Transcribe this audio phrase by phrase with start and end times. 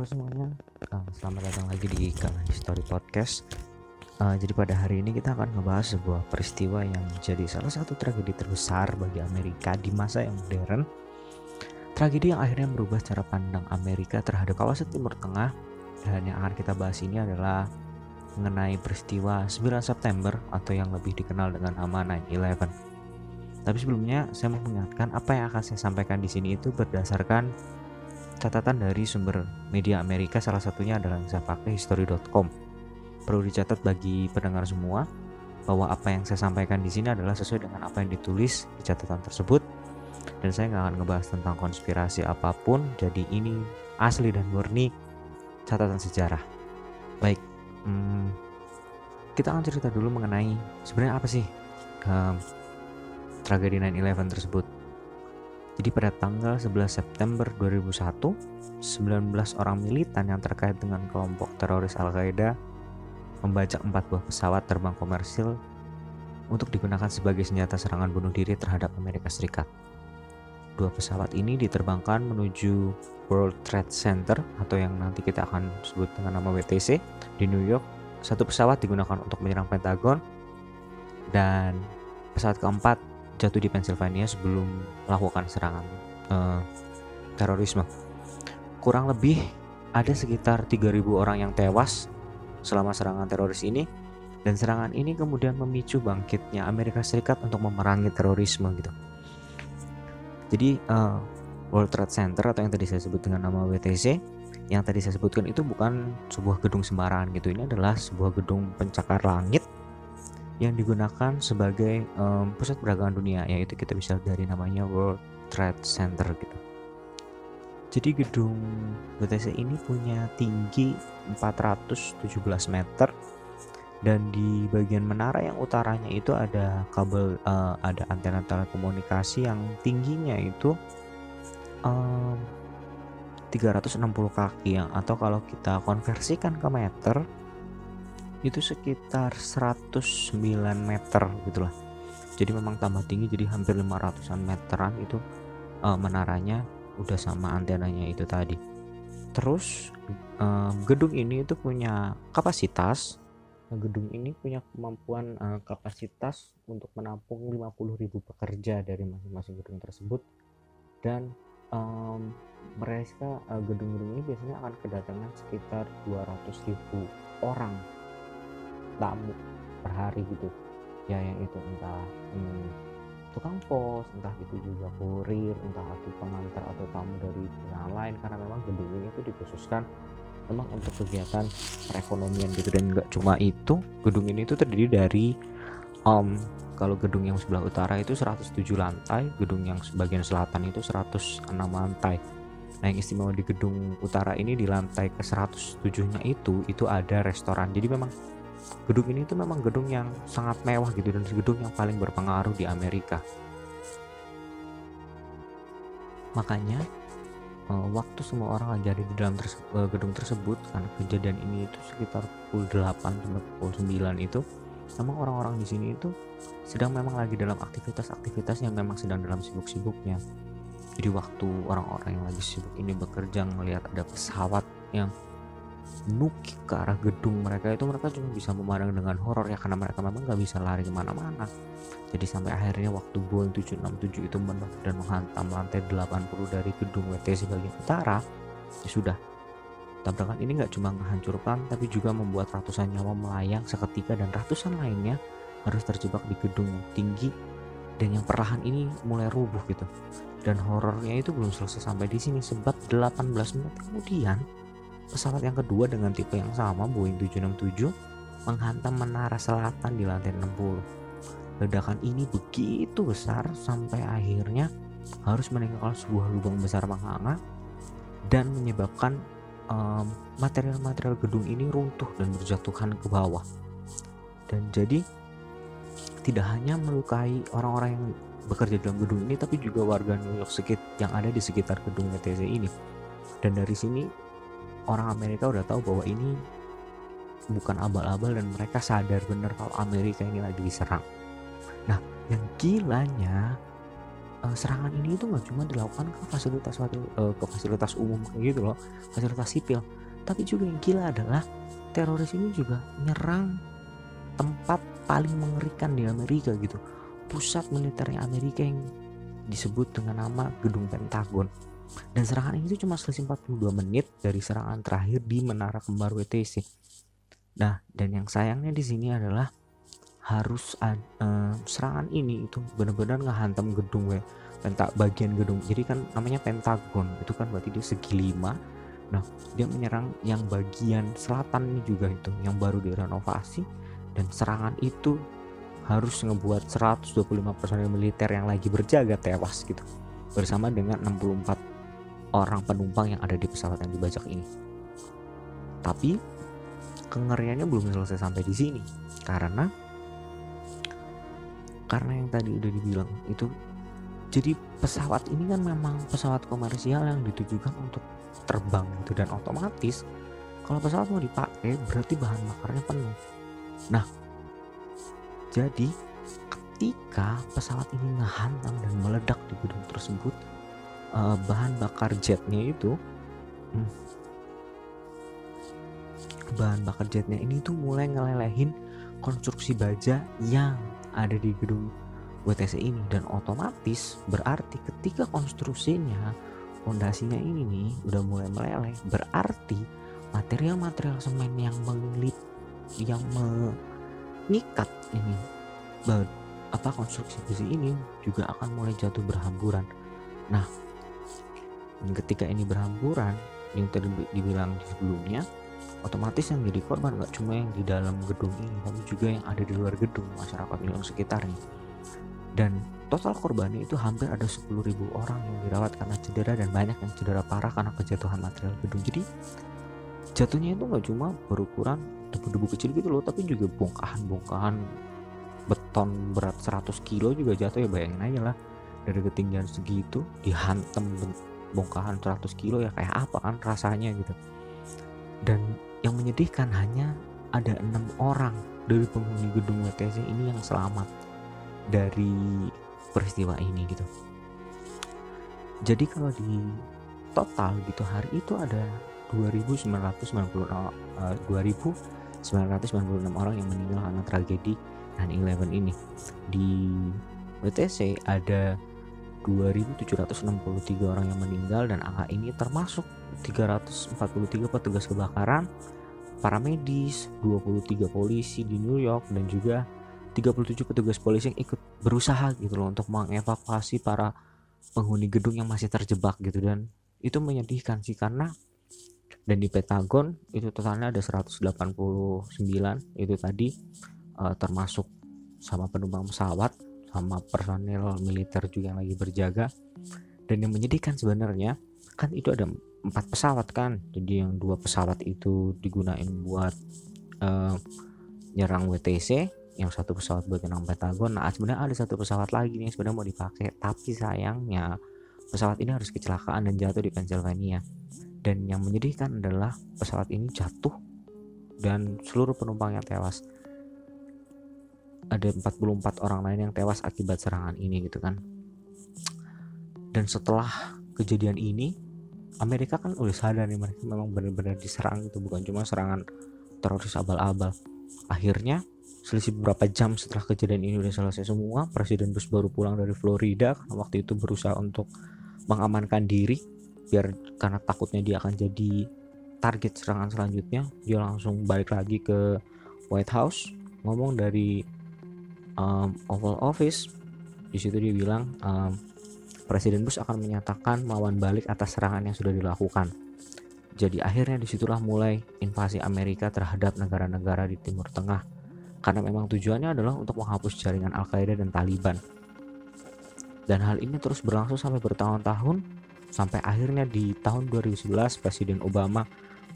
[0.00, 0.48] Halo semuanya,
[0.96, 3.44] uh, selamat datang lagi di Kalan History Podcast.
[4.16, 8.32] Uh, jadi pada hari ini kita akan ngebahas sebuah peristiwa yang menjadi salah satu tragedi
[8.32, 10.88] terbesar bagi Amerika di masa yang modern.
[11.92, 15.52] Tragedi yang akhirnya merubah cara pandang Amerika terhadap kawasan Timur Tengah
[16.08, 17.68] dan yang akan kita bahas ini adalah
[18.40, 23.68] mengenai peristiwa 9 September atau yang lebih dikenal dengan nama 9/11.
[23.68, 27.52] Tapi sebelumnya saya mau mengingatkan apa yang akan saya sampaikan di sini itu berdasarkan
[28.40, 32.48] catatan dari sumber media Amerika salah satunya adalah yang saya pakai history.com.
[33.28, 35.04] Perlu dicatat bagi pendengar semua
[35.68, 39.20] bahwa apa yang saya sampaikan di sini adalah sesuai dengan apa yang ditulis di catatan
[39.20, 39.60] tersebut.
[40.40, 43.60] Dan saya nggak akan ngebahas tentang konspirasi apa pun jadi ini
[44.00, 44.88] asli dan murni
[45.68, 46.40] catatan sejarah.
[47.20, 47.36] Baik
[47.84, 48.26] hmm,
[49.36, 51.44] kita akan cerita dulu mengenai sebenarnya apa sih
[52.08, 52.36] um,
[53.44, 54.64] tragedi 9/11 tersebut
[55.80, 57.88] jadi pada tanggal 11 September 2001,
[58.84, 62.52] 19 orang militan yang terkait dengan kelompok teroris Al-Qaeda
[63.40, 65.56] membajak empat buah pesawat terbang komersil
[66.52, 69.64] untuk digunakan sebagai senjata serangan bunuh diri terhadap Amerika Serikat.
[70.76, 72.92] Dua pesawat ini diterbangkan menuju
[73.32, 77.00] World Trade Center atau yang nanti kita akan sebut dengan nama WTC
[77.40, 77.84] di New York.
[78.20, 80.20] Satu pesawat digunakan untuk menyerang Pentagon
[81.32, 81.80] dan
[82.36, 83.09] pesawat keempat
[83.40, 84.68] jatuh di Pennsylvania sebelum
[85.08, 85.84] melakukan serangan
[86.28, 86.60] uh,
[87.40, 87.88] terorisme.
[88.84, 89.40] Kurang lebih
[89.96, 92.06] ada sekitar 3.000 orang yang tewas
[92.60, 93.88] selama serangan teroris ini
[94.44, 98.92] dan serangan ini kemudian memicu bangkitnya Amerika Serikat untuk memerangi terorisme gitu.
[100.50, 101.18] Jadi uh,
[101.70, 104.18] World Trade Center atau yang tadi saya sebut dengan nama WTC
[104.70, 107.50] yang tadi saya sebutkan itu bukan sebuah gedung sembarangan gitu.
[107.54, 109.62] Ini adalah sebuah gedung pencakar langit
[110.60, 116.28] yang digunakan sebagai um, pusat perdagangan dunia yaitu kita bisa dari namanya World Trade Center
[116.36, 116.56] gitu.
[117.90, 118.54] Jadi gedung
[119.18, 120.94] BTC ini punya tinggi
[121.34, 122.38] 417
[122.70, 123.10] meter
[124.00, 130.38] dan di bagian menara yang utaranya itu ada kabel uh, ada antena telekomunikasi yang tingginya
[130.38, 130.76] itu
[131.82, 132.38] um,
[133.50, 134.06] 360
[134.38, 137.26] kaki yang atau kalau kita konversikan ke meter
[138.40, 140.36] itu sekitar 109
[140.80, 141.72] meter gitulah
[142.40, 145.20] jadi memang tambah tinggi jadi hampir 500an meteran itu
[145.84, 146.64] uh, menaranya
[146.96, 148.56] udah sama antenanya itu tadi.
[149.36, 149.92] Terus
[150.40, 153.20] uh, gedung ini itu punya kapasitas
[153.70, 160.24] gedung ini punya kemampuan uh, kapasitas untuk menampung 50.000 pekerja dari masing-masing gedung tersebut.
[161.04, 161.30] Dan
[161.70, 162.32] um,
[162.80, 166.72] mereka gedung-gedung uh, ini biasanya akan kedatangan sekitar 200.000
[167.44, 167.99] orang
[169.00, 169.32] tamu
[169.80, 170.48] per hari gitu.
[171.08, 172.04] Ya yang itu entah
[172.36, 172.66] hmm,
[173.34, 178.36] tukang pos entah itu juga kurir entah itu pengantar atau tamu dari yang lain karena
[178.38, 179.82] memang gedung ini itu dikhususkan
[180.50, 181.46] memang untuk kegiatan
[181.90, 182.68] perekonomian gitu.
[182.70, 185.26] Dan nggak cuma itu gedung ini itu terdiri dari
[186.04, 186.36] um,
[186.74, 192.16] kalau gedung yang sebelah utara itu 107 lantai gedung yang sebagian selatan itu 106 lantai.
[192.80, 195.84] Nah yang istimewa di gedung utara ini di lantai ke 107
[196.16, 197.70] nya itu itu ada restoran.
[197.76, 198.08] Jadi memang
[198.88, 202.66] gedung ini tuh memang gedung yang sangat mewah gitu dan gedung yang paling berpengaruh di
[202.66, 203.22] Amerika.
[206.34, 206.78] Makanya
[207.70, 211.66] uh, waktu semua orang lagi ada di dalam terse uh, gedung tersebut karena kejadian ini
[211.66, 214.40] itu sekitar pukul 8 sampai pukul 9 itu
[214.98, 216.10] memang orang-orang di sini itu
[216.66, 220.18] sedang memang lagi dalam aktivitas-aktivitas yang memang sedang dalam sibuk-sibuknya.
[220.98, 225.08] Jadi waktu orang-orang yang lagi sibuk ini bekerja melihat ada pesawat yang
[226.08, 230.00] nukik ke arah gedung mereka itu mereka cuma bisa memandang dengan horor ya karena mereka
[230.00, 231.44] memang nggak bisa lari ke mana-mana.
[232.10, 237.40] Jadi sampai akhirnya waktu Boeing 767 itu menuk dan menghantam lantai 80 dari gedung WTC
[237.46, 238.18] bagian utara
[238.82, 239.16] ya sudah.
[240.00, 245.20] Tabrakan ini nggak cuma menghancurkan tapi juga membuat ratusan nyawa melayang seketika dan ratusan lainnya
[245.68, 247.28] harus terjebak di gedung tinggi.
[248.00, 249.84] Dan yang perlahan ini mulai rubuh gitu.
[250.40, 253.28] Dan horornya itu belum selesai sampai di sini sebab 18
[253.60, 254.40] menit kemudian
[255.10, 261.60] Pesawat yang kedua dengan tipe yang sama Boeing 767 menghantam menara selatan di lantai 60.
[261.60, 264.70] Ledakan ini begitu besar sampai akhirnya
[265.26, 267.36] harus meninggalkan sebuah lubang besar menganga
[268.30, 269.18] dan menyebabkan
[270.38, 273.42] material-material um, gedung ini runtuh dan berjatuhan ke bawah.
[274.50, 275.02] Dan jadi
[276.26, 278.04] tidak hanya melukai orang-orang yang
[278.50, 282.10] bekerja dalam gedung ini tapi juga warga New York sekit yang ada di sekitar gedung
[282.10, 282.70] WTC ini.
[283.38, 284.02] Dan dari sini
[284.90, 286.34] orang Amerika udah tahu bahwa ini
[287.50, 291.02] bukan abal-abal dan mereka sadar bener kalau Amerika ini lagi diserang.
[291.86, 291.98] Nah,
[292.30, 293.54] yang gilanya
[294.42, 296.90] uh, serangan ini itu nggak cuma dilakukan ke fasilitas uh,
[297.34, 298.76] ke fasilitas umum kayak gitu loh
[299.14, 299.80] fasilitas sipil.
[300.26, 301.42] Tapi juga yang gila adalah
[301.90, 303.58] teroris ini juga menyerang
[304.38, 304.78] tempat
[305.10, 306.78] paling mengerikan di Amerika gitu.
[307.30, 308.78] Pusat militernya Amerika yang
[309.46, 311.69] disebut dengan nama gedung Pentagon
[312.14, 316.62] dan serangan ini tuh cuma selisih 42 menit dari serangan terakhir di Menara Kembar WTC
[317.58, 319.50] nah dan yang sayangnya di sini adalah
[320.30, 324.22] harus uh, serangan ini itu benar-benar ngehantam gedung we
[324.60, 325.58] penta bagian gedung.
[325.64, 328.52] Jadi kan namanya pentagon itu kan berarti dia segi lima.
[329.10, 329.24] Nah
[329.56, 333.64] dia menyerang yang bagian selatan ini juga itu yang baru direnovasi.
[334.14, 335.16] Dan serangan itu
[335.88, 337.24] harus ngebuat 125
[337.56, 339.82] personel militer yang lagi berjaga tewas gitu
[340.30, 341.69] bersama dengan 64
[342.34, 344.46] orang penumpang yang ada di pesawat yang dibajak ini.
[345.80, 346.16] Tapi
[347.10, 348.82] kengeriannya belum selesai sampai di sini.
[349.26, 349.66] Karena
[351.90, 353.50] karena yang tadi udah dibilang itu
[354.30, 357.98] jadi pesawat ini kan memang pesawat komersial yang ditujukan untuk
[358.46, 360.06] terbang gitu dan otomatis
[360.62, 363.14] kalau pesawat mau dipakai berarti bahan bakarnya penuh.
[363.90, 364.06] Nah
[365.50, 365.90] jadi
[366.46, 370.34] ketika pesawat ini ngehantam dan meledak di gedung tersebut
[371.14, 372.94] uh, bahan bakar jetnya itu
[373.74, 373.90] hmm,
[376.58, 378.74] bahan bakar jetnya ini tuh mulai ngelelehin
[379.22, 380.74] konstruksi baja yang
[381.14, 381.92] ada di gedung
[382.48, 383.02] WTC ini.
[383.12, 386.34] Dan otomatis berarti ketika konstruksinya
[386.82, 389.78] fondasinya ini nih udah mulai meleleh berarti
[390.32, 392.34] material-material semen yang menglip
[392.96, 395.36] yang mengikat ini
[396.70, 397.92] apa konstruksi besi ini
[398.24, 399.84] juga akan mulai jatuh berhamburan.
[400.48, 400.64] Nah
[402.16, 403.36] ketika ini berhamburan
[403.76, 405.42] yang tadi dibilang di sebelumnya
[406.00, 409.62] otomatis yang jadi korban nggak cuma yang di dalam gedung ini tapi juga yang ada
[409.62, 411.58] di luar gedung masyarakat yang sekitarnya.
[412.50, 412.82] Dan
[413.12, 414.74] total korbannya itu hampir ada 10.000
[415.14, 419.02] orang yang dirawat karena cedera dan banyak yang cedera parah karena kejatuhan material gedung.
[419.06, 419.22] Jadi
[420.34, 421.98] jatuhnya itu nggak cuma berukuran
[422.30, 424.74] debu-debu kecil gitu loh tapi juga bongkahan-bongkahan
[425.66, 428.56] beton berat 100 kilo juga jatuh ya bayangin aja lah.
[429.00, 431.08] Dari ketinggian segitu dihantam
[431.72, 434.34] bongkahan 100 kilo ya kayak apa kan rasanya gitu
[435.44, 435.60] dan
[436.00, 437.12] yang menyedihkan hanya
[437.52, 438.54] ada enam orang
[438.86, 441.06] dari penghuni gedung WTC ini yang selamat
[441.90, 442.70] dari
[443.10, 444.04] peristiwa ini gitu.
[445.82, 446.60] Jadi kalau di
[447.32, 448.84] total gitu hari itu ada
[449.32, 449.90] 2996
[450.66, 450.90] uh,
[451.46, 454.74] 2996 orang yang meninggal karena tragedi
[455.18, 455.92] 9/11 ini.
[456.50, 456.68] Di
[457.60, 458.76] WTC ada
[459.44, 463.06] 2763 orang yang meninggal dan angka ini termasuk
[463.40, 465.64] 343 petugas kebakaran,
[466.44, 469.88] para medis, 23 polisi di New York dan juga
[470.36, 474.32] 37 petugas polisi yang ikut berusaha gitu loh untuk mengevakuasi para
[474.92, 476.60] penghuni gedung yang masih terjebak gitu.
[476.60, 478.52] Dan itu menyedihkan sih karena
[479.44, 481.64] dan di Pentagon itu totalnya ada 189
[483.18, 483.68] itu tadi
[484.38, 485.08] uh, termasuk
[485.60, 489.66] sama penumpang pesawat sama personel militer juga yang lagi berjaga.
[490.46, 491.78] Dan yang menyedihkan sebenarnya
[492.18, 492.66] kan itu ada
[493.06, 494.02] empat pesawat kan.
[494.10, 496.74] Jadi yang dua pesawat itu digunain buat
[497.42, 497.74] uh,
[498.54, 501.38] nyerang WTC yang satu pesawat buat nyerang Pentagon.
[501.38, 503.78] Nah sebenarnya ada satu pesawat lagi nih sebenarnya mau dipakai.
[503.78, 504.98] Tapi sayangnya
[505.50, 507.80] pesawat ini harus kecelakaan dan jatuh di Pennsylvania.
[508.40, 510.96] Dan yang menyedihkan adalah pesawat ini jatuh
[511.80, 513.40] dan seluruh penumpangnya tewas
[515.30, 518.36] ada 44 orang lain yang tewas akibat serangan ini gitu kan.
[520.10, 521.94] Dan setelah kejadian ini
[522.60, 526.26] Amerika kan udah sadar nih mereka memang benar-benar diserang itu bukan cuma serangan
[526.82, 527.72] teroris abal-abal.
[528.28, 528.82] Akhirnya
[529.24, 533.72] selisih beberapa jam setelah kejadian ini udah selesai semua Presiden Bush baru pulang dari Florida
[533.72, 535.08] karena waktu itu berusaha untuk
[535.70, 536.58] mengamankan diri.
[537.10, 539.08] Biar karena takutnya dia akan jadi
[539.60, 542.56] target serangan selanjutnya dia langsung balik lagi ke
[543.12, 543.68] White House
[544.04, 544.80] ngomong dari
[545.80, 547.08] um, Oval Office
[547.70, 548.92] di situ dia bilang um,
[549.64, 553.06] Presiden Bush akan menyatakan melawan balik atas serangan yang sudah dilakukan.
[553.94, 558.42] Jadi akhirnya di situlah mulai invasi Amerika terhadap negara-negara di Timur Tengah
[558.98, 562.18] karena memang tujuannya adalah untuk menghapus jaringan Al-Qaeda dan Taliban.
[563.64, 565.78] Dan hal ini terus berlangsung sampai bertahun-tahun
[566.34, 569.22] sampai akhirnya di tahun 2011 Presiden Obama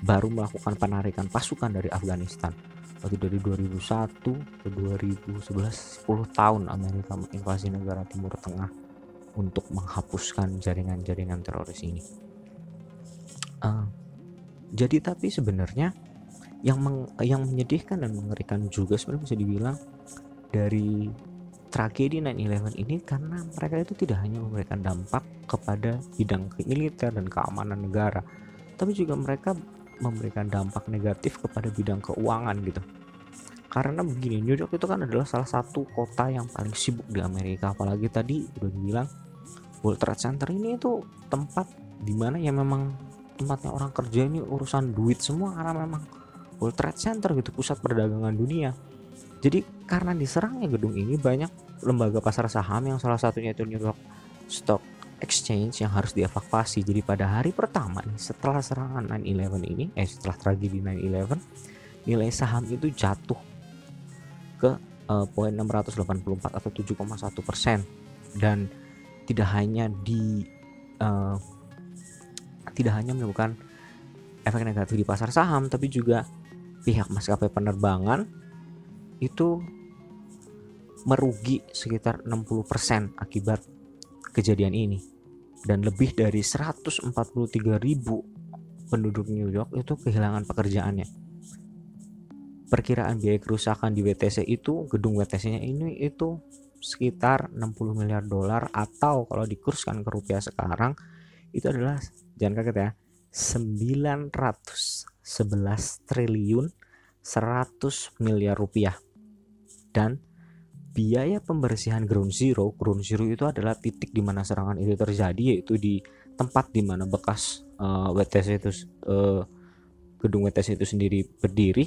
[0.04, 2.52] baru melakukan penarikan pasukan dari Afghanistan
[3.00, 8.68] waktu dari 2001 ke 2011 10 tahun Amerika menginvasi negara Timur Tengah
[9.37, 12.00] untuk menghapuskan jaringan-jaringan teroris ini.
[13.61, 13.84] Uh,
[14.73, 15.92] jadi tapi sebenarnya
[16.64, 19.76] yang meng, yang menyedihkan dan mengerikan juga sebenarnya bisa dibilang
[20.49, 21.12] dari
[21.68, 27.84] tragedi 9/11 ini karena mereka itu tidak hanya memberikan dampak kepada bidang militer dan keamanan
[27.84, 28.25] negara,
[28.80, 29.52] tapi juga mereka
[30.00, 32.82] memberikan dampak negatif kepada bidang keuangan gitu.
[33.70, 37.74] Karena begini, New York itu kan adalah salah satu kota yang paling sibuk di Amerika,
[37.74, 39.08] apalagi tadi udah dibilang
[39.82, 41.66] World Trade Center ini itu tempat
[41.98, 42.94] di mana ya memang
[43.34, 45.58] tempatnya orang kerja ini urusan duit semua.
[45.58, 46.02] Karena memang
[46.62, 48.70] World Trade Center gitu pusat perdagangan dunia.
[49.42, 49.60] Jadi
[49.90, 53.98] karena diserangnya gedung ini banyak lembaga pasar saham yang salah satunya itu New York
[54.48, 54.80] Stock
[55.23, 56.83] Exchange yang harus dievakuasi.
[56.83, 61.38] Jadi pada hari pertama nih setelah serangan 9/11 ini, eh setelah tragedi 9/11,
[62.09, 63.38] nilai saham itu jatuh
[64.61, 64.71] ke
[65.09, 67.78] uh, poin 684 atau 7,1 persen
[68.37, 68.68] dan
[69.25, 70.44] tidak hanya di
[71.00, 71.37] uh,
[72.76, 73.56] tidak hanya menemukan
[74.44, 76.28] efek negatif di pasar saham tapi juga
[76.85, 78.28] pihak maskapai penerbangan
[79.23, 79.62] itu
[81.09, 83.61] merugi sekitar 60% akibat
[84.34, 84.98] kejadian ini.
[85.64, 87.14] Dan lebih dari 143
[87.80, 88.20] ribu
[88.90, 91.08] penduduk New York itu kehilangan pekerjaannya.
[92.68, 96.42] Perkiraan biaya kerusakan di WTC itu gedung WTC nya ini itu
[96.84, 100.92] sekitar 60 miliar dolar atau kalau dikurskan ke rupiah sekarang
[101.56, 101.96] itu adalah
[102.36, 102.90] jangan kaget ya
[103.32, 104.30] 911
[106.04, 106.66] triliun
[107.24, 109.00] 100 miliar rupiah.
[109.94, 110.20] Dan
[110.94, 115.74] biaya pembersihan ground zero ground zero itu adalah titik di mana serangan itu terjadi yaitu
[115.74, 115.98] di
[116.38, 118.70] tempat di mana bekas uh, eh, WTC itu
[119.10, 119.42] uh,
[120.22, 121.84] gedung WTC itu sendiri berdiri.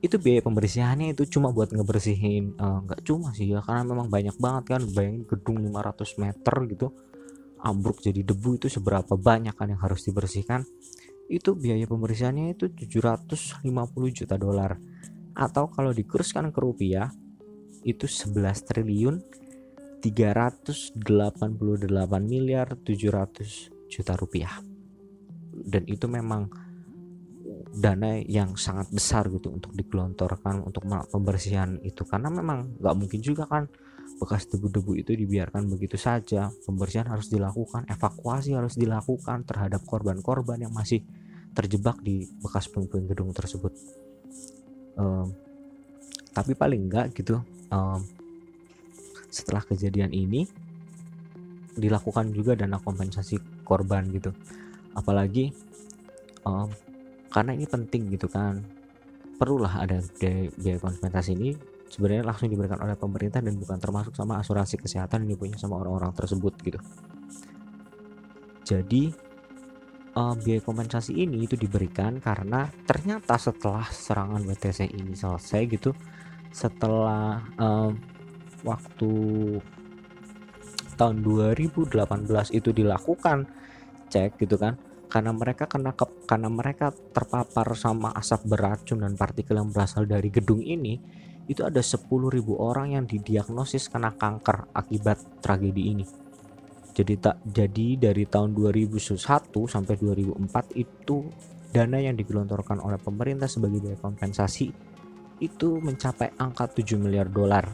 [0.00, 4.36] Itu biaya pembersihannya itu cuma buat ngebersihin uh, nggak cuma sih ya karena memang banyak
[4.40, 6.88] banget kan bayangin gedung 500 meter gitu
[7.60, 10.64] ambruk jadi debu itu seberapa banyak kan yang harus dibersihkan.
[11.28, 13.68] Itu biaya pembersihannya itu 750
[14.16, 14.80] juta dolar.
[15.36, 17.12] Atau kalau dikurskan ke rupiah
[17.84, 19.16] itu 11 triliun
[20.00, 20.96] 388
[22.24, 24.54] miliar 700 juta rupiah.
[25.50, 26.48] Dan itu memang
[27.70, 32.02] dana yang sangat besar gitu untuk digelontorkan untuk pembersihan itu.
[32.08, 33.68] Karena memang nggak mungkin juga kan
[34.16, 36.48] bekas debu-debu itu dibiarkan begitu saja.
[36.64, 41.04] Pembersihan harus dilakukan evakuasi harus dilakukan terhadap korban-korban yang masih
[41.52, 43.74] terjebak di bekas puing-puing gedung tersebut.
[44.96, 45.34] Um,
[46.30, 48.00] tapi paling enggak gitu um,
[49.30, 50.46] setelah kejadian ini
[51.78, 54.34] dilakukan juga dana kompensasi korban gitu.
[54.92, 55.54] Apalagi
[56.44, 56.68] um,
[57.30, 58.60] karena ini penting gitu kan
[59.38, 60.02] perlulah ada
[60.58, 61.50] biaya kompensasi ini.
[61.90, 66.14] Sebenarnya langsung diberikan oleh pemerintah dan bukan termasuk sama asuransi kesehatan yang dipunyai sama orang-orang
[66.14, 66.78] tersebut gitu.
[68.62, 69.10] Jadi
[70.14, 75.90] uh, biaya kompensasi ini itu diberikan karena ternyata setelah serangan WTC ini selesai gitu
[76.50, 77.90] setelah uh,
[78.66, 79.12] waktu
[81.00, 81.96] tahun 2018
[82.52, 83.48] itu dilakukan
[84.12, 84.76] cek gitu kan.
[85.10, 90.30] Karena mereka kena ke, karena mereka terpapar sama asap beracun dan partikel yang berasal dari
[90.30, 91.02] gedung ini
[91.50, 92.06] itu ada 10.000
[92.54, 96.06] orang yang didiagnosis kena kanker akibat tragedi ini.
[96.94, 99.18] Jadi tak jadi dari tahun 2001
[99.50, 101.26] sampai 2004 itu
[101.74, 104.89] dana yang digelontorkan oleh pemerintah sebagai biaya kompensasi
[105.40, 107.66] itu mencapai angka 7 miliar dolar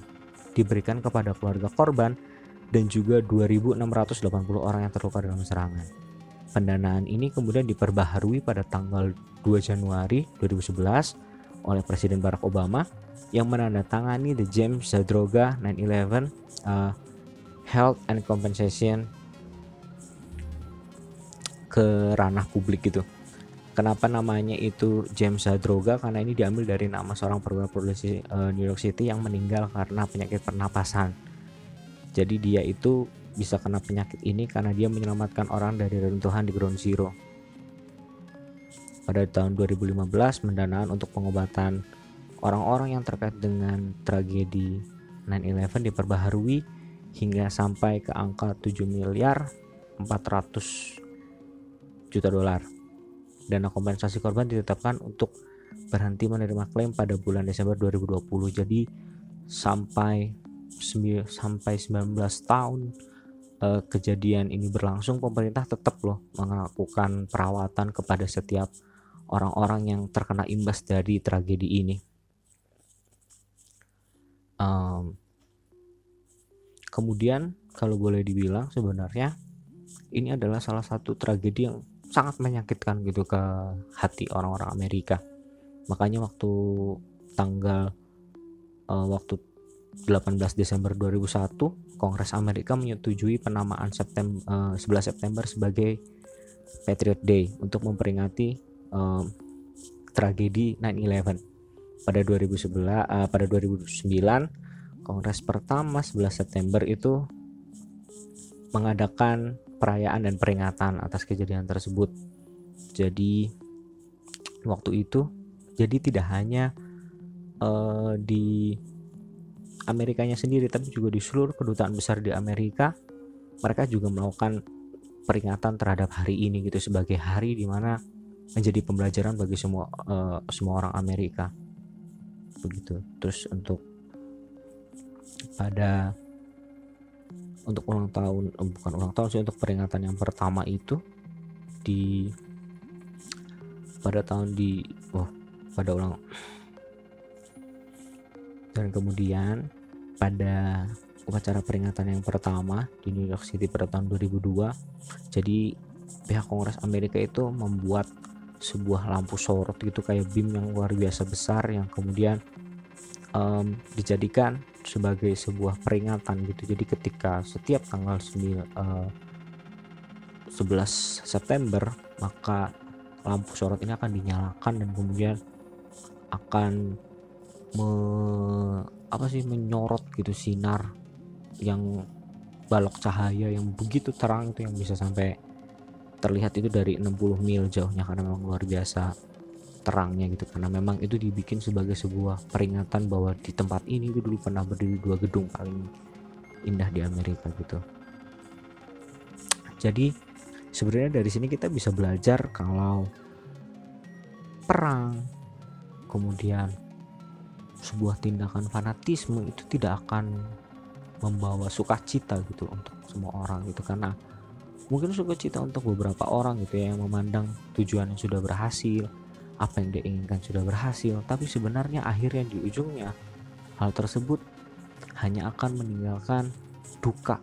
[0.56, 2.16] diberikan kepada keluarga korban
[2.72, 4.24] dan juga 2.680
[4.56, 5.86] orang yang terluka dalam serangan.
[6.50, 9.12] Pendanaan ini kemudian diperbaharui pada tanggal
[9.44, 12.86] 2 Januari 2011 oleh Presiden Barack Obama
[13.34, 16.30] yang menandatangani The James Zadroga 9/11
[16.64, 16.94] uh,
[17.66, 19.10] health and compensation
[21.68, 23.04] ke ranah publik gitu.
[23.76, 26.00] Kenapa namanya itu James Zadroga?
[26.00, 30.08] Karena ini diambil dari nama seorang perwira polisi uh, New York City yang meninggal karena
[30.08, 31.12] penyakit pernapasan.
[32.16, 33.04] Jadi dia itu
[33.36, 37.12] bisa kena penyakit ini karena dia menyelamatkan orang dari reruntuhan di Ground Zero.
[39.04, 40.08] Pada tahun 2015,
[40.40, 41.84] pendanaan untuk pengobatan
[42.40, 44.80] orang-orang yang terkait dengan tragedi
[45.28, 46.64] 9/11 diperbaharui
[47.12, 49.52] hingga sampai ke angka 7 miliar
[50.00, 50.96] 400
[52.08, 52.75] juta dolar.
[53.46, 55.32] Dana kompensasi korban ditetapkan untuk
[55.90, 58.26] berhenti menerima klaim pada bulan Desember 2020.
[58.50, 58.80] Jadi
[59.46, 60.34] sampai
[61.30, 62.80] sampai 19 tahun
[63.62, 68.68] eh, kejadian ini berlangsung pemerintah tetap loh melakukan perawatan kepada setiap
[69.30, 71.96] orang-orang yang terkena imbas dari tragedi ini.
[74.56, 75.14] Um,
[76.96, 79.36] Kemudian kalau boleh dibilang sebenarnya
[80.16, 83.40] ini adalah salah satu tragedi yang sangat menyakitkan gitu ke
[83.98, 85.18] hati orang-orang Amerika.
[85.90, 86.50] Makanya waktu
[87.36, 87.92] tanggal
[88.90, 89.38] uh, waktu
[90.06, 91.56] 18 Desember 2001
[91.96, 95.96] Kongres Amerika menyetujui penamaan September, uh, 11 September sebagai
[96.84, 98.60] Patriot Day untuk memperingati
[98.92, 99.24] um,
[100.12, 107.24] tragedi 9/11 pada 2011 uh, pada 2009 Kongres pertama 11 September itu
[108.74, 112.12] mengadakan perayaan dan peringatan atas kejadian tersebut.
[112.96, 113.50] Jadi
[114.66, 115.30] waktu itu
[115.76, 116.72] jadi tidak hanya
[117.60, 118.74] uh, di
[119.86, 122.90] Amerikanya sendiri tapi juga di seluruh kedutaan besar di Amerika
[123.62, 124.60] mereka juga melakukan
[125.24, 127.98] peringatan terhadap hari ini gitu sebagai hari di mana
[128.54, 131.50] menjadi pembelajaran bagi semua uh, semua orang Amerika
[132.62, 133.82] begitu terus untuk
[135.54, 136.14] pada
[137.66, 141.02] untuk ulang tahun oh, bukan ulang tahun sih untuk peringatan yang pertama itu
[141.82, 142.30] di
[144.00, 145.26] pada tahun di oh
[145.74, 146.14] pada ulang
[148.70, 149.66] dan kemudian
[150.16, 150.86] pada
[151.26, 155.74] upacara peringatan yang pertama di New York City pada tahun 2002 jadi
[156.26, 158.06] pihak Kongres Amerika itu membuat
[158.62, 162.40] sebuah lampu sorot gitu kayak beam yang luar biasa besar yang kemudian
[163.36, 166.62] um, dijadikan sebagai sebuah peringatan gitu.
[166.72, 169.10] Jadi ketika setiap tanggal 9, uh,
[170.56, 171.90] 11 September
[172.22, 172.70] maka
[173.26, 175.36] lampu sorot ini akan dinyalakan dan kemudian
[176.30, 176.72] akan
[177.74, 177.88] me,
[179.10, 180.94] apa sih menyorot gitu sinar
[181.58, 182.06] yang
[182.70, 185.34] balok cahaya yang begitu terang itu yang bisa sampai
[186.18, 189.14] terlihat itu dari 60 mil jauhnya karena memang luar biasa
[189.86, 190.50] terangnya gitu.
[190.50, 194.98] Karena memang itu dibikin sebagai sebuah peringatan bahwa di tempat ini itu dulu pernah berdiri
[194.98, 195.78] dua gedung paling
[196.66, 197.78] indah di Amerika gitu.
[199.78, 200.10] Jadi
[200.74, 203.06] sebenarnya dari sini kita bisa belajar kalau
[204.66, 205.22] perang
[206.10, 206.66] kemudian
[207.78, 210.42] sebuah tindakan fanatisme itu tidak akan
[211.22, 213.86] membawa sukacita gitu untuk semua orang gitu.
[213.86, 214.10] Karena
[214.90, 219.06] mungkin sukacita untuk beberapa orang gitu ya yang memandang tujuan yang sudah berhasil
[219.56, 223.12] apa yang dia inginkan sudah berhasil, tapi sebenarnya akhirnya di ujungnya
[223.80, 224.40] hal tersebut
[225.20, 226.52] hanya akan meninggalkan
[227.00, 227.40] duka,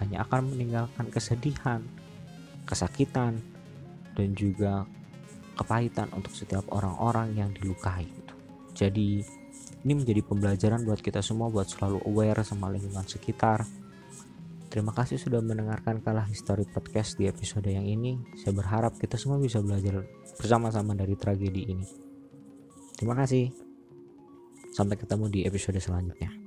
[0.00, 1.80] hanya akan meninggalkan kesedihan,
[2.68, 3.40] kesakitan,
[4.12, 4.84] dan juga
[5.54, 8.04] kepahitan untuk setiap orang-orang yang dilukai.
[8.04, 8.34] Gitu.
[8.74, 9.08] Jadi
[9.84, 13.64] ini menjadi pembelajaran buat kita semua buat selalu aware sama lingkungan sekitar,
[14.74, 18.18] Terima kasih sudah mendengarkan kalah history podcast di episode yang ini.
[18.42, 20.02] Saya berharap kita semua bisa belajar
[20.34, 21.86] bersama-sama dari tragedi ini.
[22.98, 23.54] Terima kasih.
[24.74, 26.43] Sampai ketemu di episode selanjutnya.